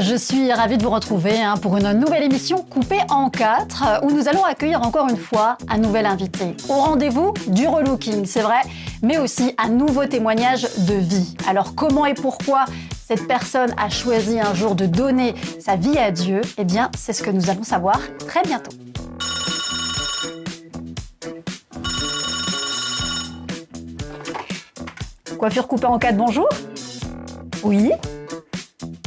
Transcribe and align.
je 0.00 0.14
suis 0.14 0.52
ravie 0.52 0.76
de 0.76 0.82
vous 0.82 0.90
retrouver 0.90 1.40
hein, 1.40 1.56
pour 1.56 1.76
une 1.76 1.92
nouvelle 1.92 2.22
émission 2.22 2.58
coupée 2.62 3.00
en 3.10 3.30
quatre 3.30 3.84
euh, 3.84 4.06
où 4.06 4.12
nous 4.12 4.28
allons 4.28 4.44
accueillir 4.44 4.82
encore 4.82 5.08
une 5.08 5.16
fois 5.16 5.58
un 5.68 5.78
nouvel 5.78 6.06
invité. 6.06 6.56
Au 6.68 6.74
rendez-vous 6.74 7.34
du 7.48 7.66
relooking, 7.66 8.24
c'est 8.24 8.42
vrai, 8.42 8.60
mais 9.02 9.18
aussi 9.18 9.54
un 9.58 9.68
nouveau 9.68 10.06
témoignage 10.06 10.62
de 10.86 10.94
vie. 10.94 11.34
Alors 11.48 11.74
comment 11.74 12.06
et 12.06 12.14
pourquoi 12.14 12.66
cette 13.06 13.26
personne 13.26 13.74
a 13.76 13.88
choisi 13.88 14.38
un 14.38 14.54
jour 14.54 14.74
de 14.74 14.86
donner 14.86 15.34
sa 15.58 15.76
vie 15.76 15.98
à 15.98 16.10
Dieu? 16.10 16.42
Eh 16.58 16.64
bien, 16.64 16.90
c'est 16.96 17.12
ce 17.12 17.22
que 17.22 17.30
nous 17.30 17.50
allons 17.50 17.64
savoir 17.64 17.98
très 18.26 18.42
bientôt. 18.42 18.72
Coiffure 25.38 25.66
coupée 25.66 25.86
en 25.86 25.98
quatre, 25.98 26.16
bonjour 26.16 26.48
Oui 27.62 27.92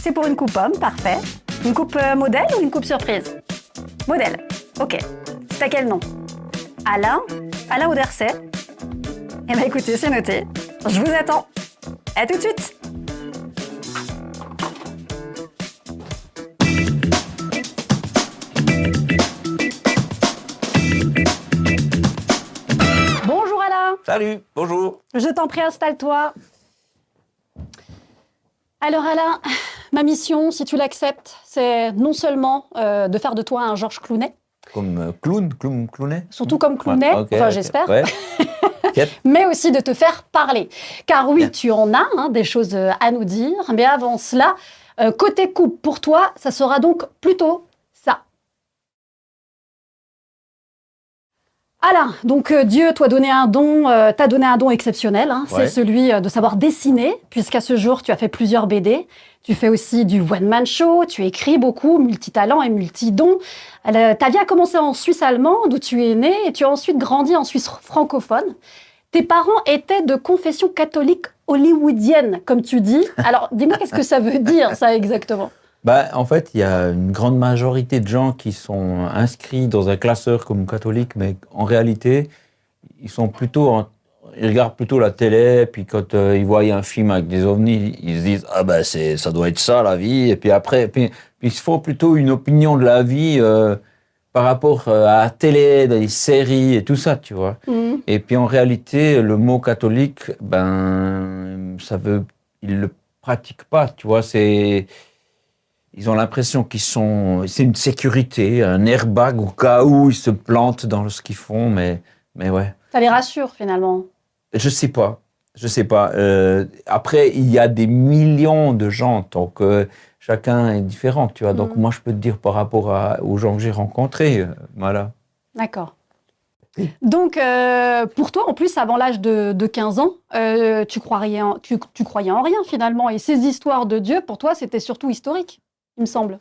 c'est 0.01 0.11
pour 0.11 0.25
une 0.25 0.35
coupe 0.35 0.57
homme, 0.57 0.71
parfait. 0.79 1.19
Une 1.63 1.75
coupe 1.75 1.95
euh, 1.95 2.15
modèle 2.15 2.47
ou 2.57 2.61
une 2.63 2.71
coupe 2.71 2.85
surprise? 2.85 3.37
Modèle. 4.07 4.47
Ok. 4.79 4.97
C'est 5.51 5.63
à 5.63 5.69
quel 5.69 5.87
nom? 5.87 5.99
Alain? 6.91 7.19
Alain 7.69 7.87
Auderset? 7.87 8.49
Eh 9.47 9.53
bien 9.53 9.63
écoutez, 9.63 9.95
c'est 9.97 10.09
noté. 10.09 10.47
Je 10.87 10.99
vous 10.99 11.11
attends. 11.11 11.45
À 12.15 12.25
tout 12.25 12.35
de 12.35 12.41
suite 12.41 12.75
Bonjour 23.27 23.61
Alain 23.61 23.97
Salut, 24.03 24.39
bonjour. 24.55 25.01
Je 25.13 25.27
t'en 25.29 25.47
prie, 25.47 25.61
installe-toi. 25.61 26.33
Alors 28.81 29.05
Alain, 29.05 29.39
Ma 29.93 30.03
mission, 30.03 30.51
si 30.51 30.63
tu 30.63 30.77
l'acceptes, 30.77 31.35
c'est 31.43 31.91
non 31.91 32.13
seulement 32.13 32.65
euh, 32.77 33.09
de 33.09 33.17
faire 33.17 33.35
de 33.35 33.41
toi 33.41 33.63
un 33.63 33.75
Georges 33.75 33.99
Clounet. 33.99 34.33
Comme 34.73 34.97
euh, 34.99 35.11
clown, 35.21 35.53
clown, 35.53 35.89
clownet 35.89 36.27
Surtout 36.29 36.57
comme 36.57 36.77
Clounet, 36.77 37.11
enfin 37.13 37.49
j'espère. 37.49 37.87
mais 39.25 39.45
aussi 39.45 39.71
de 39.71 39.79
te 39.81 39.93
faire 39.93 40.23
parler. 40.23 40.69
Car 41.07 41.29
oui, 41.29 41.51
tu 41.51 41.71
en 41.71 41.93
as 41.93 42.07
hein, 42.17 42.29
des 42.29 42.45
choses 42.45 42.73
euh, 42.73 42.91
à 43.01 43.11
nous 43.11 43.25
dire. 43.25 43.51
Mais 43.73 43.85
avant 43.85 44.17
cela, 44.17 44.55
côté 45.17 45.51
coupe, 45.51 45.81
pour 45.81 45.99
toi, 45.99 46.31
ça 46.35 46.51
sera 46.51 46.79
donc 46.79 47.03
plutôt 47.21 47.65
Alain, 51.83 52.13
donc 52.23 52.51
euh, 52.51 52.63
Dieu 52.63 52.93
t'a 52.93 53.07
donné 53.07 53.31
un 53.31 53.47
don, 53.47 53.89
euh, 53.89 54.11
t'a 54.11 54.27
donné 54.27 54.45
un 54.45 54.57
don 54.57 54.69
exceptionnel, 54.69 55.31
hein. 55.31 55.45
c'est 55.47 55.67
celui 55.67 56.13
euh, 56.13 56.19
de 56.19 56.29
savoir 56.29 56.55
dessiner, 56.55 57.15
puisqu'à 57.31 57.59
ce 57.59 57.75
jour 57.75 58.03
tu 58.03 58.11
as 58.11 58.17
fait 58.17 58.27
plusieurs 58.27 58.67
BD. 58.67 59.07
Tu 59.41 59.55
fais 59.55 59.69
aussi 59.69 60.05
du 60.05 60.21
one-man 60.21 60.67
show, 60.67 61.05
tu 61.05 61.25
écris 61.25 61.57
beaucoup, 61.57 61.97
multitalent 61.97 62.61
et 62.61 62.69
multidon. 62.69 63.39
ta 63.83 64.29
vie 64.29 64.37
a 64.37 64.45
commencé 64.45 64.77
en 64.77 64.93
Suisse 64.93 65.23
allemande, 65.23 65.73
où 65.73 65.79
tu 65.79 66.05
es 66.05 66.13
né, 66.13 66.31
et 66.45 66.53
tu 66.53 66.63
as 66.63 66.69
ensuite 66.69 66.99
grandi 66.99 67.35
en 67.35 67.43
Suisse 67.43 67.67
francophone. 67.81 68.53
Tes 69.09 69.23
parents 69.23 69.49
étaient 69.65 70.03
de 70.03 70.15
confession 70.15 70.69
catholique 70.69 71.25
hollywoodienne, 71.47 72.41
comme 72.45 72.61
tu 72.61 72.81
dis. 72.81 73.03
Alors, 73.17 73.49
dis-moi, 73.51 73.77
qu'est-ce 73.77 73.95
que 73.95 74.03
ça 74.03 74.19
veut 74.19 74.37
dire, 74.37 74.75
ça, 74.75 74.95
exactement? 74.95 75.49
Bah, 75.83 76.09
En 76.13 76.25
fait, 76.25 76.51
il 76.53 76.59
y 76.59 76.63
a 76.63 76.89
une 76.89 77.11
grande 77.11 77.37
majorité 77.37 77.99
de 77.99 78.07
gens 78.07 78.33
qui 78.33 78.51
sont 78.51 79.07
inscrits 79.13 79.67
dans 79.67 79.89
un 79.89 79.97
classeur 79.97 80.45
comme 80.45 80.65
catholique, 80.65 81.15
mais 81.15 81.35
en 81.51 81.65
réalité, 81.65 82.29
ils 83.01 83.09
sont 83.09 83.27
plutôt 83.27 83.85
ils 84.37 84.47
regardent 84.47 84.75
plutôt 84.75 84.99
la 84.99 85.11
télé, 85.11 85.65
puis 85.65 85.85
quand 85.85 86.13
euh, 86.13 86.37
ils 86.37 86.45
voient 86.45 86.61
un 86.61 86.83
film 86.83 87.11
avec 87.11 87.27
des 87.27 87.43
ovnis, 87.43 87.97
ils 88.01 88.19
se 88.19 88.23
disent 88.23 88.45
ah 88.53 88.63
ben 88.63 88.83
c'est 88.83 89.17
ça 89.17 89.31
doit 89.31 89.49
être 89.49 89.59
ça 89.59 89.83
la 89.83 89.95
vie, 89.97 90.29
et 90.29 90.35
puis 90.35 90.51
après 90.51 90.87
puis, 90.87 91.11
ils 91.41 91.51
se 91.51 91.61
font 91.61 91.79
plutôt 91.79 92.15
une 92.15 92.29
opinion 92.29 92.77
de 92.77 92.83
la 92.83 93.03
vie 93.03 93.37
euh, 93.39 93.75
par 94.33 94.43
rapport 94.43 94.87
euh, 94.87 95.05
à 95.05 95.23
la 95.23 95.29
télé, 95.29 95.87
des 95.87 96.07
séries 96.07 96.75
et 96.75 96.83
tout 96.83 96.95
ça, 96.95 97.15
tu 97.17 97.33
vois. 97.33 97.57
Mmh. 97.67 97.95
Et 98.07 98.19
puis 98.19 98.37
en 98.37 98.45
réalité, 98.45 99.21
le 99.21 99.37
mot 99.37 99.59
catholique, 99.59 100.31
ben 100.39 101.75
ça 101.79 101.97
veut, 101.97 102.23
ils 102.61 102.79
le 102.79 102.91
pratiquent 103.21 103.65
pas, 103.65 103.87
tu 103.89 104.07
vois. 104.07 104.21
C'est 104.21 104.87
ils 105.93 106.09
ont 106.09 106.13
l'impression 106.13 106.63
qu'ils 106.63 106.79
sont, 106.79 107.43
c'est 107.47 107.63
une 107.63 107.75
sécurité, 107.75 108.63
un 108.63 108.85
airbag 108.85 109.41
au 109.41 109.47
cas 109.47 109.83
où 109.83 110.09
ils 110.09 110.15
se 110.15 110.31
plantent 110.31 110.85
dans 110.85 111.07
ce 111.09 111.21
qu'ils 111.21 111.35
font, 111.35 111.69
mais, 111.69 112.01
mais 112.35 112.49
ouais. 112.49 112.73
Ça 112.91 112.99
les 112.99 113.09
rassure 113.09 113.51
finalement. 113.51 114.05
Je 114.53 114.69
sais 114.69 114.87
pas, 114.87 115.21
je 115.55 115.67
sais 115.67 115.83
pas. 115.83 116.11
Euh, 116.13 116.65
après, 116.85 117.29
il 117.29 117.49
y 117.49 117.59
a 117.59 117.67
des 117.67 117.87
millions 117.87 118.73
de 118.73 118.89
gens, 118.89 119.25
donc 119.31 119.61
chacun 120.19 120.73
est 120.73 120.81
différent, 120.81 121.27
tu 121.27 121.43
vois. 121.43 121.53
Donc 121.53 121.75
mm. 121.75 121.79
moi, 121.79 121.91
je 121.91 121.99
peux 121.99 122.11
te 122.11 122.17
dire 122.17 122.37
par 122.37 122.53
rapport 122.53 123.19
aux 123.21 123.37
gens 123.37 123.55
que 123.55 123.61
j'ai 123.61 123.71
rencontrés, 123.71 124.39
euh, 124.39 124.47
voilà. 124.77 125.11
D'accord. 125.55 125.95
Donc, 127.01 127.35
euh, 127.35 128.05
pour 128.05 128.31
toi, 128.31 128.49
en 128.49 128.53
plus, 128.53 128.77
avant 128.77 128.95
l'âge 128.95 129.19
de, 129.19 129.67
15 129.67 129.99
ans, 129.99 130.13
tu, 130.87 130.99
croyais 131.01 131.41
en, 131.41 131.59
tu, 131.59 131.77
tu, 131.93 132.05
croyais 132.05 132.31
en 132.31 132.41
rien 132.41 132.63
finalement. 132.65 133.09
Et 133.09 133.17
ces 133.19 133.39
histoires 133.39 133.85
de 133.85 133.99
Dieu, 133.99 134.21
pour 134.25 134.37
toi, 134.37 134.55
c'était 134.55 134.79
surtout 134.79 135.09
historique 135.09 135.60
il 135.97 136.01
me 136.01 136.05
semble. 136.05 136.39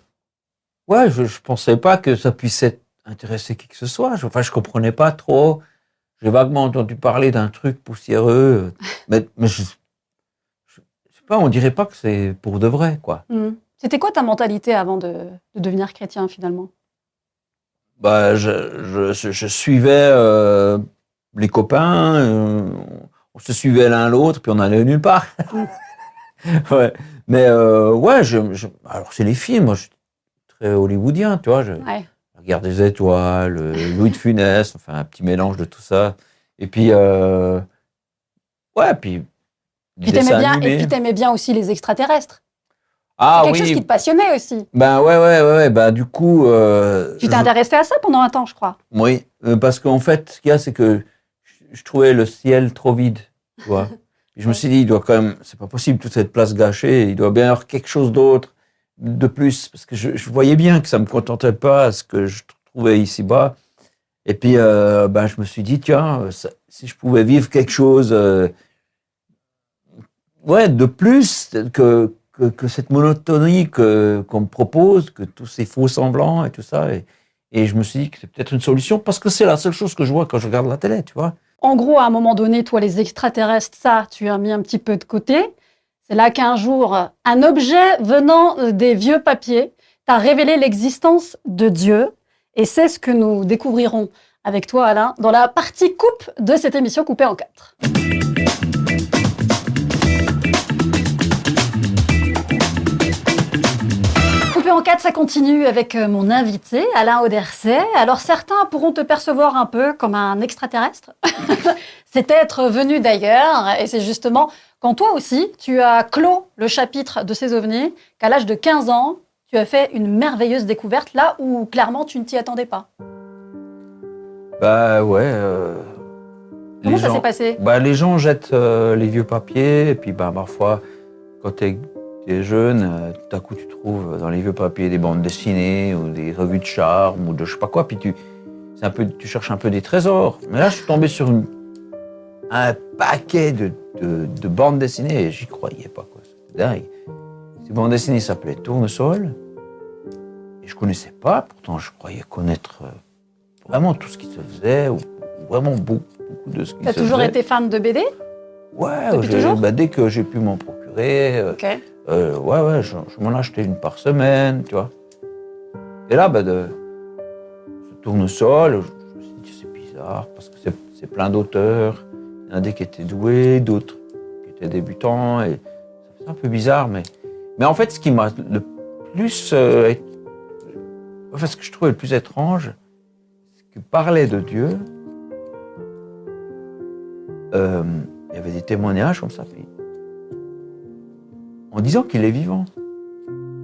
Ouais, 0.89 1.11
je 1.11 1.23
ne 1.23 1.29
pensais 1.43 1.77
pas 1.77 1.97
que 1.97 2.17
ça 2.17 2.33
puisse 2.33 2.63
être 2.63 2.83
intéresser 3.05 3.57
qui 3.57 3.69
que 3.69 3.77
ce 3.77 3.87
soit. 3.87 4.15
Enfin, 4.25 4.43
je 4.43 4.51
comprenais 4.51 4.93
pas 4.93 5.13
trop. 5.13 5.63
J'ai 6.23 6.31
vaguement 6.31 6.65
entendu 6.65 6.97
parler 6.97 7.31
d'un 7.31 7.49
truc 7.49 7.83
poussiéreux, 7.83 8.75
mais, 9.09 9.27
mais 9.37 9.47
je, 9.47 9.63
je, 9.63 10.81
sais 11.13 11.25
pas, 11.27 11.39
on 11.39 11.49
dirait 11.49 11.71
pas 11.71 11.87
que 11.87 11.97
c'est 11.97 12.35
pour 12.43 12.59
de 12.59 12.67
vrai, 12.67 12.99
quoi. 13.03 13.25
Hmm. 13.29 13.53
C'était 13.79 13.99
quoi 13.99 14.13
ta 14.13 14.23
mentalité 14.23 14.75
avant 14.75 14.99
de, 14.99 15.29
devenir 15.55 15.95
chrétien 15.95 16.29
finalement? 16.29 16.69
Bah, 17.99 18.35
je, 18.35 19.13
je 19.13 19.47
suivais 19.47 20.09
euh, 20.11 20.79
les 21.37 21.49
copains, 21.49 22.15
euh, 22.17 22.71
on 23.35 23.39
se 23.39 23.53
suivait 23.53 23.89
l'un 23.89 24.09
l'autre, 24.09 24.41
puis 24.41 24.51
on 24.51 24.57
n'allait 24.57 24.85
nulle 24.85 25.01
part. 25.01 25.27
Hmm. 25.53 25.65
ouais. 26.75 26.93
Mais 27.29 27.45
euh, 27.47 27.93
ouais, 27.93 28.25
je, 28.25 28.39
alors 28.89 29.13
c'est 29.13 29.25
les 29.25 29.35
films, 29.35 29.67
moi 29.67 29.75
je 29.75 29.83
suis 29.83 29.91
très 30.49 30.73
hollywoodien, 30.73 31.39
tu 31.39 31.51
vois. 31.51 31.63
Je, 31.63 31.73
La 31.73 32.43
guerre 32.43 32.61
des 32.61 32.83
étoiles, 32.83 33.57
euh, 33.59 33.97
Louis 33.97 34.11
de 34.11 34.17
Funès, 34.17 34.75
enfin 34.75 34.95
un 34.95 35.05
petit 35.05 35.23
mélange 35.23 35.57
de 35.57 35.65
tout 35.65 35.83
ça. 35.83 36.17
Et 36.59 36.67
puis, 36.67 36.89
euh, 36.91 37.61
ouais, 38.77 38.95
puis. 38.95 39.25
Puis 40.01 40.13
t'aimais 40.13 40.39
bien, 40.39 40.61
et 40.61 40.79
puis 40.79 40.89
t'aimais 40.89 41.13
bien 41.13 41.31
aussi 41.31 41.53
les 41.53 41.71
extraterrestres. 41.71 42.43
Ah 43.23 43.43
quelque 43.45 43.59
chose 43.59 43.69
qui 43.69 43.83
te 43.83 43.87
passionnait 43.87 44.35
aussi. 44.35 44.67
Ben 44.73 45.01
ouais, 45.03 45.19
ouais, 45.19 45.43
ouais, 45.43 45.57
ouais. 45.57 45.71
Ben, 45.71 45.93
du 45.93 46.07
coup. 46.07 46.47
Euh, 46.47 47.19
tu 47.19 47.29
t'es 47.29 47.35
intéressé 47.35 47.77
à 47.77 47.85
ça 47.85 47.97
pendant 48.01 48.21
un 48.21 48.31
temps, 48.31 48.47
je 48.47 48.55
crois. 48.55 48.79
Oui, 48.93 49.27
parce 49.61 49.79
qu'en 49.79 50.01
fait, 50.01 50.31
ce 50.31 50.41
qu'il 50.41 50.49
y 50.49 50.53
a, 50.53 50.59
c'est 50.59 50.73
que 50.73 51.03
je 51.71 51.83
trouvais 51.83 52.15
le 52.15 52.25
ciel 52.25 52.73
trop 52.73 52.95
vide, 52.95 53.19
tu 53.59 53.69
vois. 53.69 53.89
je 54.41 54.49
me 54.49 54.55
suis 54.55 54.69
dit, 54.69 54.81
il 54.81 54.87
doit 54.87 55.01
quand 55.01 55.21
même, 55.21 55.37
c'est 55.43 55.59
pas 55.59 55.67
possible 55.67 55.99
toute 55.99 56.13
cette 56.13 56.33
place 56.33 56.55
gâchée, 56.55 57.09
il 57.11 57.17
doit 57.17 57.31
bien 57.31 57.45
y 57.45 57.47
avoir 57.47 57.67
quelque 57.67 57.89
chose 57.89 58.11
d'autre, 58.11 58.55
de 58.99 59.27
plus, 59.27 59.69
parce 59.69 59.87
que 59.87 59.97
je, 59.97 60.31
voyais 60.31 60.57
bien 60.57 60.81
que 60.81 60.89
ça 60.89 60.99
me 60.99 61.07
contentait 61.07 61.53
pas 61.53 61.93
ce 61.93 62.05
que 62.05 62.27
je 62.27 62.43
trouvais 62.73 63.01
ici-bas. 63.01 63.57
Et 64.27 64.35
puis, 64.35 64.57
euh, 64.57 65.09
ben, 65.09 65.27
je 65.27 65.41
me 65.41 65.45
suis 65.45 65.63
dit, 65.63 65.81
tiens, 65.81 66.29
si 66.69 66.87
je 66.87 66.95
pouvais 66.95 67.25
vivre 67.25 67.49
quelque 67.49 67.71
chose, 67.71 68.11
euh, 68.13 68.49
ouais, 70.45 70.69
de 70.69 70.87
plus 70.87 71.51
que, 71.73 72.13
que, 72.33 72.69
cette 72.69 72.91
monotonie 72.91 73.69
qu'on 73.71 74.41
me 74.41 74.47
propose, 74.47 75.11
que 75.11 75.23
tous 75.23 75.47
ces 75.47 75.65
faux 75.65 75.89
semblants 75.89 76.45
et 76.45 76.51
tout 76.51 76.63
ça. 76.63 76.95
Et, 76.95 77.05
et 77.53 77.67
je 77.67 77.75
me 77.75 77.83
suis 77.83 78.01
dit 78.01 78.11
que 78.11 78.19
c'est 78.21 78.27
peut-être 78.27 78.53
une 78.53 78.61
solution 78.61 78.99
parce 78.99 79.19
que 79.19 79.29
c'est 79.29 79.47
la 79.47 79.57
seule 79.57 79.73
chose 79.73 79.95
que 79.95 80.05
je 80.05 80.13
vois 80.13 80.27
quand 80.27 80.39
je 80.39 80.47
regarde 80.47 80.69
la 80.69 80.77
télé, 80.77 81.03
tu 81.03 81.15
vois. 81.15 81.35
En 81.63 81.77
gros, 81.77 81.99
à 81.99 82.05
un 82.05 82.11
moment 82.11 82.35
donné, 82.35 82.65
toi, 82.65 82.81
les 82.81 83.01
extraterrestres, 83.01 83.77
ça, 83.79 84.07
tu 84.11 84.29
as 84.29 84.39
mis 84.39 84.51
un 84.51 84.63
petit 84.63 84.79
peu 84.79 84.97
de 84.97 85.05
côté. 85.05 85.55
C'est 86.09 86.15
là 86.15 86.31
qu'un 86.31 86.57
jour, 86.57 86.97
un 87.25 87.43
objet 87.43 87.99
venant 88.01 88.59
euh, 88.59 88.73
des 88.73 88.95
vieux 88.95 89.23
papiers 89.23 89.73
t'a 90.07 90.17
révélé 90.17 90.57
l'existence 90.57 91.37
de 91.45 91.69
Dieu. 91.69 92.11
Et 92.57 92.65
c'est 92.65 92.89
ce 92.89 92.99
que 92.99 93.11
nous 93.11 93.45
découvrirons 93.45 94.09
avec 94.43 94.67
toi, 94.67 94.87
Alain, 94.87 95.15
dans 95.19 95.31
la 95.31 95.49
partie 95.49 95.95
coupe 95.97 96.31
de 96.39 96.57
cette 96.57 96.75
émission 96.75 97.05
coupée 97.05 97.27
en 97.27 97.35
quatre. 97.35 97.77
En 104.71 104.83
4, 104.83 105.01
ça 105.01 105.13
continue 105.13 105.67
avec 105.67 105.95
euh, 105.95 106.09
mon 106.09 106.31
invité, 106.31 106.85
Alain 106.95 107.21
Auderset. 107.21 107.85
Alors 107.97 108.21
certains 108.21 108.65
pourront 108.71 108.93
te 108.93 109.01
percevoir 109.01 109.57
un 109.57 109.67
peu 109.67 109.93
comme 109.93 110.15
un 110.15 110.41
extraterrestre. 110.41 111.13
c'est 112.07 112.31
être 112.31 112.69
venu 112.69 113.01
d'ailleurs, 113.01 113.69
et 113.81 113.87
c'est 113.87 114.01
justement 114.01 114.51
quand 114.79 114.95
toi 114.95 115.13
aussi, 115.13 115.53
tu 115.59 115.81
as 115.81 116.05
clos 116.05 116.47
le 116.57 116.69
chapitre 116.69 117.25
de 117.25 117.35
ces 117.35 117.53
ovnis, 117.53 117.93
qu'à 118.19 118.29
l'âge 118.29 118.47
de 118.47 118.55
15 118.55 118.89
ans, 118.89 119.17
tu 119.49 119.59
as 119.59 119.67
fait 119.67 119.91
une 119.93 120.17
merveilleuse 120.17 120.65
découverte 120.65 121.13
là 121.15 121.37
où 121.39 121.67
clairement 121.67 122.05
tu 122.05 122.19
ne 122.19 122.25
t'y 122.25 122.39
attendais 122.39 122.67
pas. 122.67 122.89
Bah 124.61 125.03
ouais. 125.03 125.23
Euh, 125.25 125.75
Comment 126.83 126.99
ça 126.99 127.11
s'est 127.11 127.21
passé? 127.21 127.57
Bah, 127.61 127.79
Les 127.79 127.95
gens 127.95 128.19
jettent 128.19 128.53
euh, 128.53 128.97
les 128.97 129.07
vieux 129.07 129.25
papiers, 129.25 129.91
et 129.91 129.95
puis 129.95 130.13
bah, 130.13 130.31
parfois, 130.35 130.81
quand 131.43 131.61
tu 132.27 132.33
es 132.35 132.43
jeune, 132.43 132.83
euh, 132.83 133.13
tout 133.13 133.37
à 133.37 133.41
coup 133.41 133.55
tu 133.55 133.67
trouves 133.67 134.19
dans 134.19 134.29
les 134.31 134.41
vieux 134.41 134.53
papiers 134.53 134.89
des 134.89 134.99
bandes 134.99 135.23
dessinées 135.23 135.95
ou 135.95 136.09
des 136.11 136.33
revues 136.33 136.59
de 136.59 136.65
charme 136.65 137.29
ou 137.29 137.33
de 137.33 137.45
je 137.45 137.53
sais 137.55 137.59
pas 137.59 137.67
quoi, 137.67 137.87
puis 137.89 137.97
tu, 137.97 138.15
un 138.83 138.91
peu, 138.91 139.07
tu 139.07 139.27
cherches 139.29 139.51
un 139.51 139.57
peu 139.57 139.71
des 139.71 139.83
trésors. 139.83 140.39
Mais 140.51 140.59
là, 140.59 140.69
je 140.69 140.77
suis 140.77 140.87
tombé 140.87 141.09
sur 141.09 141.29
une, 141.31 141.45
un 142.51 142.75
paquet 142.99 143.53
de, 143.53 143.71
de, 144.01 144.27
de 144.27 144.49
bandes 144.49 144.79
dessinées 144.79 145.27
et 145.27 145.31
j'y 145.31 145.47
croyais 145.47 145.89
pas. 145.89 146.07
C'était 146.49 146.59
dingue. 146.65 146.83
Ces 147.67 147.73
bandes 147.73 147.91
dessinées 147.91 148.21
s'appelaient 148.21 148.55
Tournesol. 148.57 149.35
Et 150.63 150.69
je 150.69 150.75
connaissais 150.75 151.11
pas, 151.13 151.43
pourtant 151.43 151.79
je 151.79 151.91
croyais 151.99 152.23
connaître 152.29 152.81
euh, 152.85 152.89
vraiment 153.69 153.95
tout 153.95 154.09
ce 154.09 154.19
qui 154.19 154.27
se 154.27 154.41
faisait, 154.41 154.89
ou 154.89 154.99
vraiment 155.49 155.75
beaucoup, 155.75 156.05
beaucoup 156.29 156.51
de 156.51 156.65
ce 156.65 156.75
qui 156.75 156.81
T'as 156.85 156.93
se 156.93 157.01
toujours 157.01 157.19
faisait. 157.19 157.29
été 157.31 157.43
fan 157.43 157.69
de 157.69 157.79
BD 157.79 158.01
Ouais, 158.77 159.11
toujours? 159.29 159.57
bah, 159.57 159.73
dès 159.73 159.89
que 159.89 160.09
j'ai 160.09 160.23
pu 160.23 160.39
m'en 160.39 160.57
procurer, 160.57 161.39
euh, 161.41 161.53
Ok. 161.53 161.67
Euh, 162.11 162.37
ouais, 162.39 162.61
ouais, 162.61 162.83
je, 162.83 162.97
m'en 163.21 163.35
achetais 163.37 163.65
une 163.65 163.77
par 163.77 163.99
semaine, 163.99 164.65
tu 164.65 164.75
vois. 164.75 164.91
Et 166.09 166.17
là, 166.17 166.29
bah, 166.29 166.43
de 166.43 166.67
ce 167.91 167.95
tournesol, 168.03 168.83
je, 168.83 169.19
me 169.19 169.23
suis 169.23 169.33
dit, 169.43 169.53
c'est 169.61 169.73
bizarre, 169.73 170.27
parce 170.35 170.49
que 170.49 170.57
c'est- 170.59 171.07
plein 171.07 171.31
d'auteurs. 171.31 172.05
Il 172.47 172.51
y 172.51 172.55
en 172.55 172.59
a 172.59 172.61
des 172.61 172.75
qui 172.75 172.83
étaient 172.83 173.05
doués, 173.05 173.61
d'autres 173.61 173.97
qui 174.45 174.51
étaient 174.51 174.69
débutants, 174.69 175.41
et 175.43 175.59
un 176.27 176.35
peu 176.35 176.49
bizarre, 176.49 176.89
mais, 176.89 177.03
mais 177.59 177.65
en 177.65 177.73
fait, 177.73 177.91
ce 177.91 177.99
qui 177.99 178.11
m'a 178.11 178.29
le 178.51 178.61
plus. 179.15 179.53
euh, 179.55 179.95
enfin, 181.33 181.47
ce 181.47 181.57
que 181.57 181.63
je 181.65 181.73
trouvais 181.73 181.93
le 181.93 181.97
plus 181.97 182.13
étrange, 182.13 182.75
c'est 183.57 183.65
que 183.75 183.79
parler 183.81 184.27
de 184.27 184.41
Dieu, 184.41 184.69
euh, 187.55 187.83
il 188.31 188.37
y 188.37 188.39
avait 188.39 188.53
des 188.53 188.63
témoignages 188.63 189.21
comme 189.21 189.31
ça, 189.31 189.45
en 191.73 191.81
disant 191.81 192.03
qu'il 192.03 192.25
est 192.25 192.31
vivant. 192.31 192.65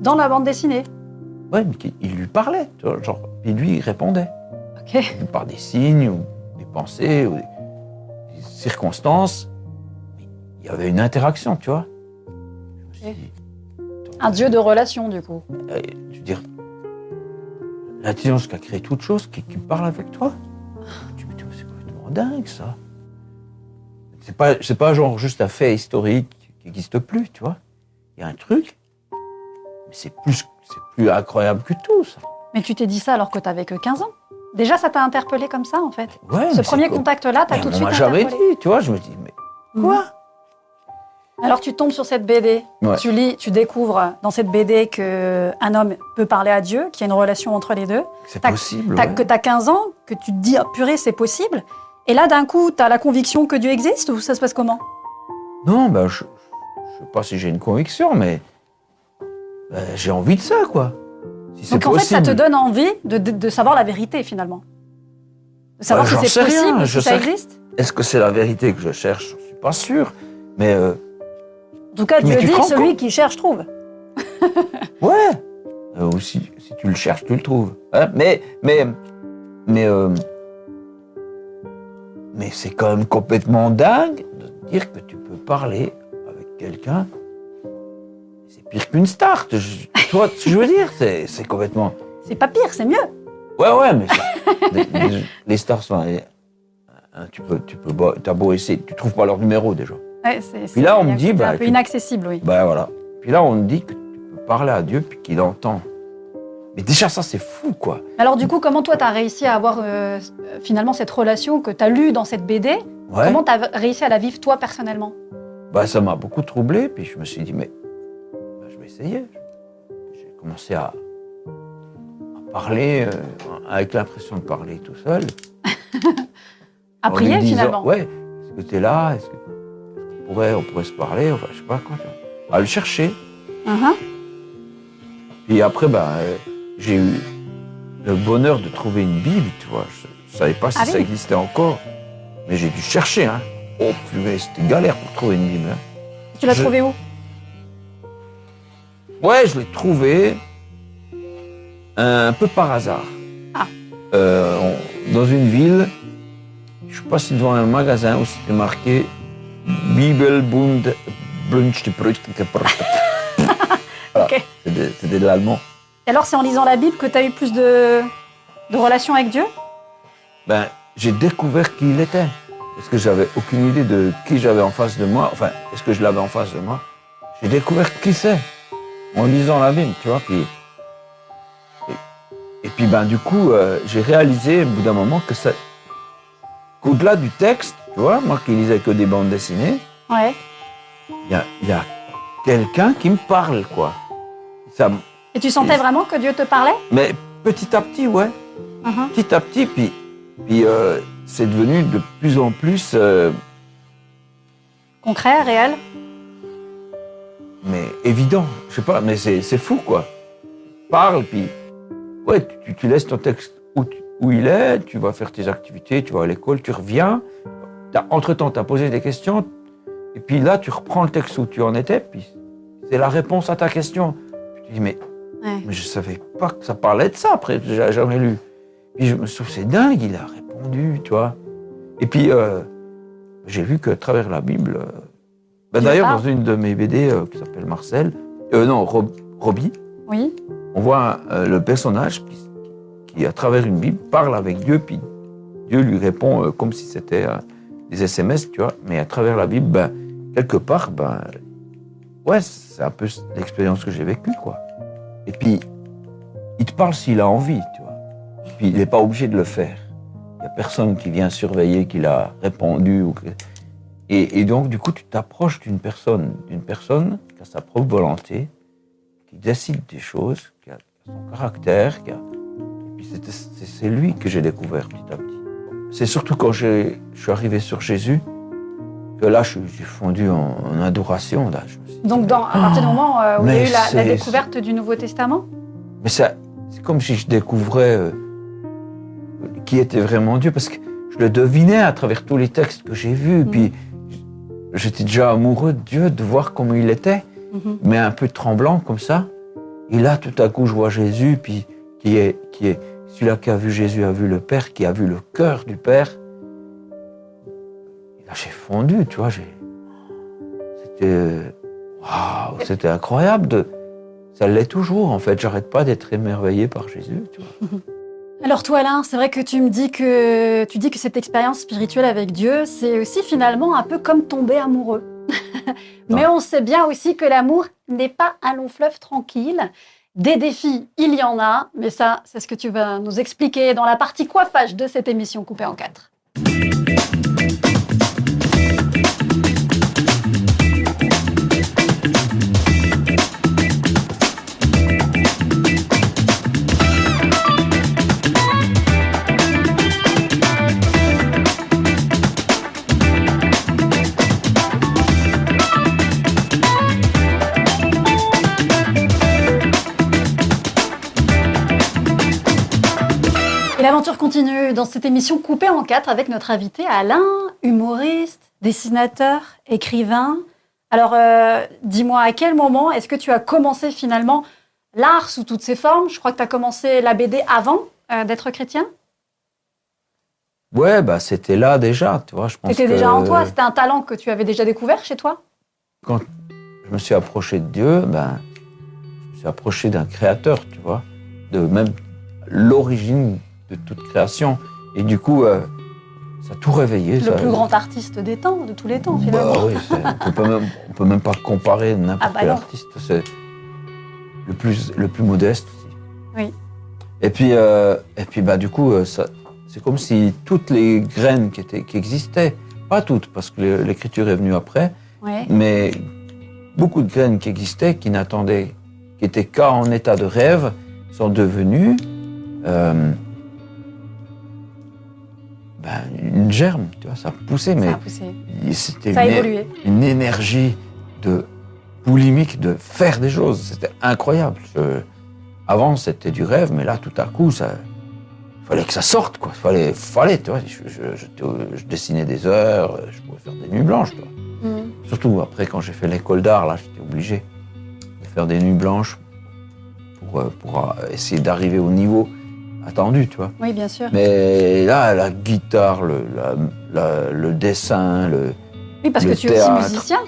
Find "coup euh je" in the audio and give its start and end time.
15.22-16.18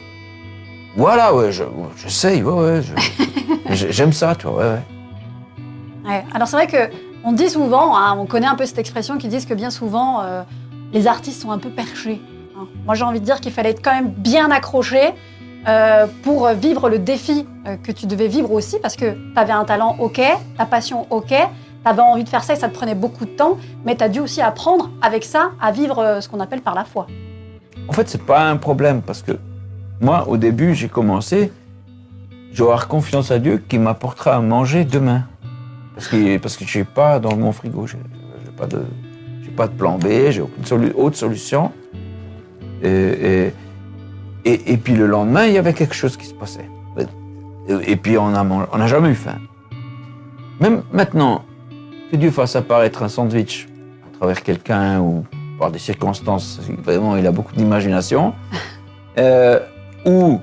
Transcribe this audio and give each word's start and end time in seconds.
Voilà, 0.96 1.34
ouais, 1.34 1.50
j'essaye, 1.96 2.42
ouais, 2.42 2.52
ouais. 2.52 2.80
J'aime 3.70 4.12
ça, 4.12 4.34
tu 4.34 4.46
vois, 4.46 4.56
ouais, 4.56 4.78
ouais. 6.06 6.24
Alors, 6.34 6.48
c'est 6.48 6.56
vrai 6.56 6.66
que 6.66 6.92
on 7.24 7.32
dit 7.32 7.50
souvent, 7.50 7.96
hein, 7.96 8.16
on 8.18 8.26
connaît 8.26 8.46
un 8.46 8.56
peu 8.56 8.66
cette 8.66 8.78
expression 8.78 9.18
qui 9.18 9.28
dit 9.28 9.44
que 9.44 9.54
bien 9.54 9.70
souvent, 9.70 10.22
euh, 10.22 10.42
les 10.92 11.06
artistes 11.06 11.42
sont 11.42 11.50
un 11.50 11.58
peu 11.58 11.70
perchés. 11.70 12.20
Hein. 12.58 12.66
Moi, 12.84 12.94
j'ai 12.94 13.04
envie 13.04 13.20
de 13.20 13.24
dire 13.24 13.40
qu'il 13.40 13.52
fallait 13.52 13.70
être 13.70 13.82
quand 13.82 13.94
même 13.94 14.08
bien 14.10 14.50
accroché. 14.50 15.14
Euh, 15.66 16.06
pour 16.22 16.48
vivre 16.50 16.88
le 16.88 16.98
défi 16.98 17.44
euh, 17.66 17.76
que 17.76 17.90
tu 17.90 18.06
devais 18.06 18.28
vivre 18.28 18.52
aussi, 18.52 18.78
parce 18.80 18.94
que 18.96 19.10
tu 19.10 19.32
avais 19.38 19.52
un 19.52 19.64
talent 19.64 19.96
OK, 19.98 20.20
ta 20.56 20.64
passion 20.64 21.06
OK, 21.10 21.34
avais 21.88 22.02
envie 22.02 22.24
de 22.24 22.28
faire 22.28 22.44
ça 22.44 22.52
et 22.52 22.56
ça 22.56 22.68
te 22.68 22.74
prenait 22.74 22.94
beaucoup 22.94 23.24
de 23.24 23.30
temps, 23.30 23.58
mais 23.84 23.96
tu 23.96 24.04
as 24.04 24.08
dû 24.08 24.20
aussi 24.20 24.40
apprendre 24.40 24.90
avec 25.02 25.24
ça 25.24 25.52
à 25.60 25.72
vivre 25.72 25.98
euh, 25.98 26.20
ce 26.20 26.28
qu'on 26.28 26.40
appelle 26.40 26.60
par 26.60 26.74
la 26.74 26.84
foi. 26.84 27.06
En 27.88 27.92
fait, 27.92 28.08
c'est 28.08 28.22
pas 28.22 28.48
un 28.48 28.56
problème 28.56 29.02
parce 29.02 29.22
que 29.22 29.32
moi, 30.00 30.28
au 30.28 30.36
début, 30.36 30.74
j'ai 30.74 30.88
commencé, 30.88 31.52
je 32.52 32.58
vais 32.58 32.68
avoir 32.68 32.88
confiance 32.88 33.30
à 33.30 33.38
Dieu 33.38 33.62
qui 33.68 33.78
m'apportera 33.78 34.36
à 34.36 34.40
manger 34.40 34.84
demain. 34.84 35.24
Parce 35.94 36.08
que, 36.08 36.38
parce 36.38 36.56
que 36.56 36.64
je 36.64 36.78
n'ai 36.78 36.84
pas 36.84 37.18
dans 37.18 37.36
mon 37.36 37.50
frigo, 37.50 37.86
je 37.86 37.96
n'ai 37.96 38.02
pas, 38.56 38.66
de, 38.66 38.84
pas 39.56 39.66
de 39.66 39.72
plan 39.72 39.98
B, 39.98 40.30
j'ai 40.30 40.42
aucune 40.42 40.92
autre 40.94 41.16
solution. 41.16 41.72
Et, 42.82 43.52
et, 44.44 44.72
et, 44.72 44.76
puis 44.76 44.94
le 44.94 45.06
lendemain, 45.06 45.46
il 45.46 45.54
y 45.54 45.58
avait 45.58 45.74
quelque 45.74 45.94
chose 45.94 46.16
qui 46.16 46.26
se 46.26 46.34
passait. 46.34 46.68
Et, 47.68 47.96
puis 47.96 48.16
on 48.16 48.30
n'a 48.30 48.46
on 48.72 48.80
a 48.80 48.86
jamais 48.86 49.10
eu 49.10 49.14
faim. 49.14 49.38
Même 50.60 50.82
maintenant, 50.92 51.44
que 52.10 52.16
Dieu 52.16 52.30
fasse 52.30 52.56
apparaître 52.56 53.02
un 53.02 53.08
sandwich 53.08 53.68
à 54.06 54.16
travers 54.16 54.42
quelqu'un 54.42 55.00
ou 55.00 55.24
par 55.58 55.70
des 55.70 55.78
circonstances, 55.78 56.60
vraiment 56.82 57.16
il 57.16 57.26
a 57.26 57.32
beaucoup 57.32 57.54
d'imagination, 57.54 58.34
euh, 59.18 59.60
ou 60.06 60.40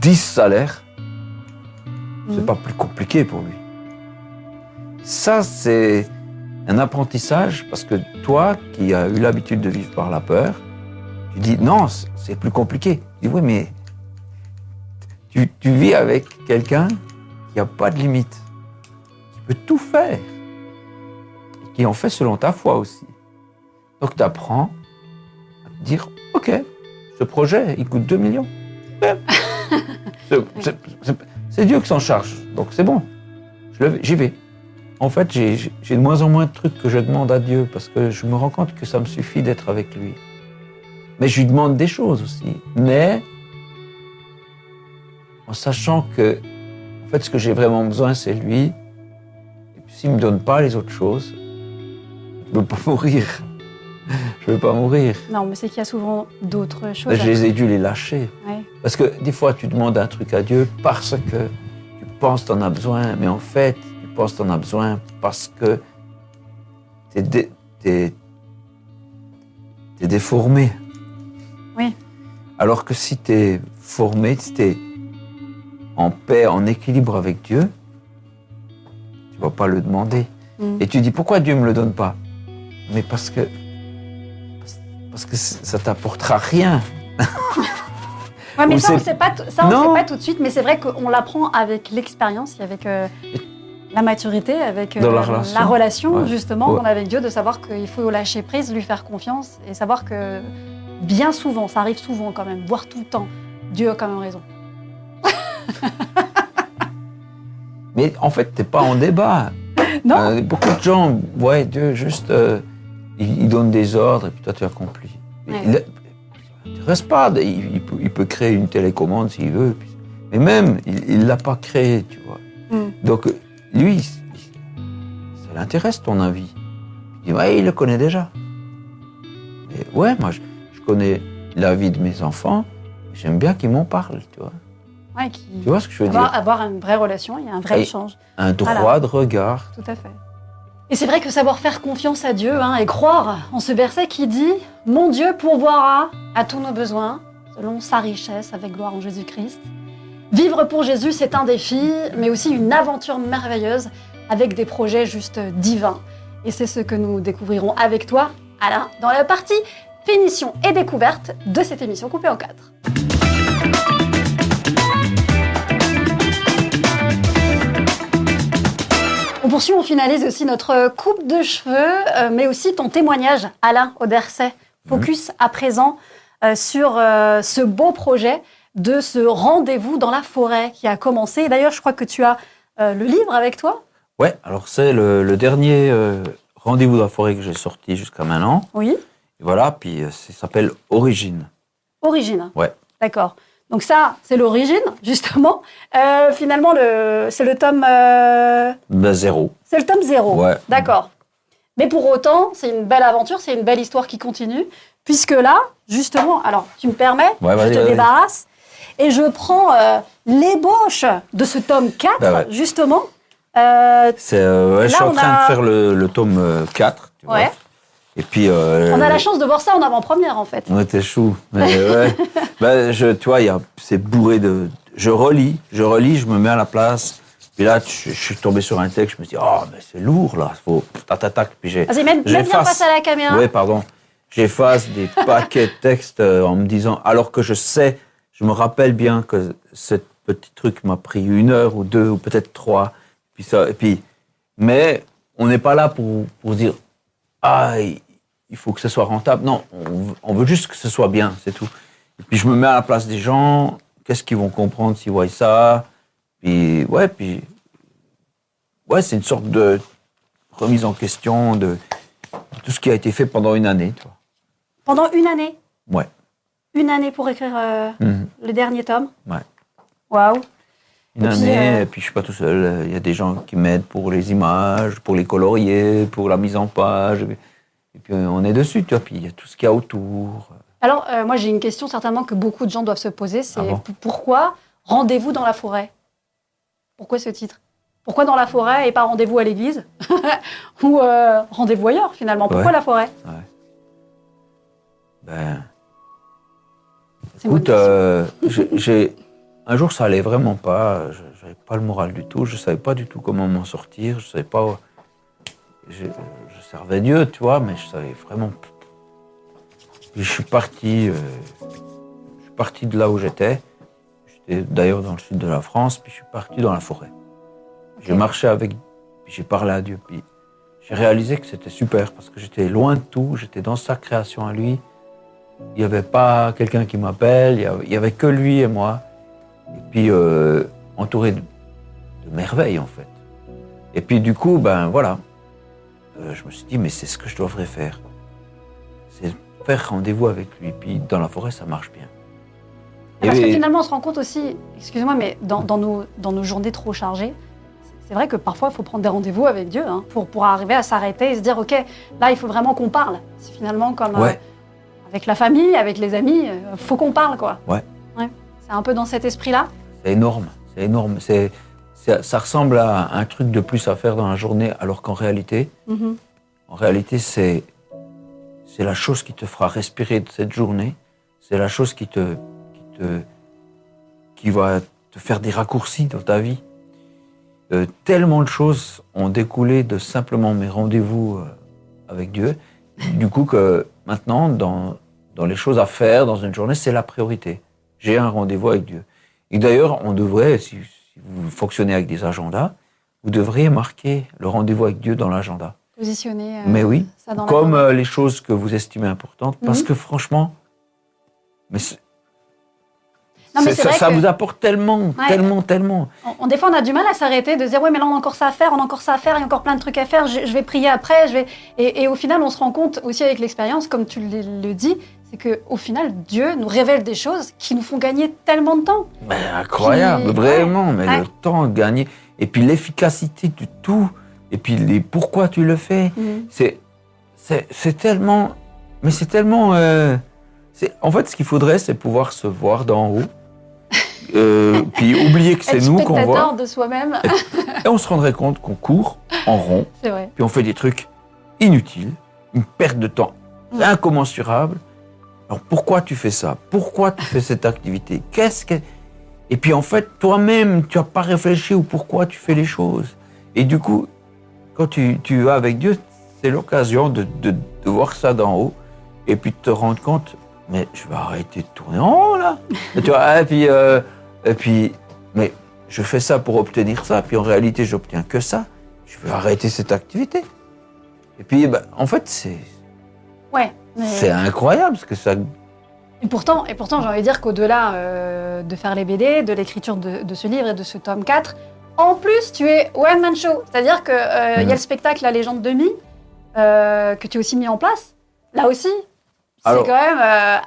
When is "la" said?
10.10-10.20, 93.94-94.02, 95.00-95.22, 95.58-95.64, 131.56-131.74, 159.10-159.24, 180.10-180.22, 187.02-187.08, 219.08-219.18, 226.56-226.66, 232.94-233.00, 252.74-252.82, 276.28-276.36, 285.44-285.52, 288.36-288.46, 292.72-292.80, 315.48-315.62, 316.72-316.78, 341.18-341.28, 355.26-355.34, 364.28-364.36, 368.84-368.94, 371.58-371.66, 386.92-387.02, 485.22-485.32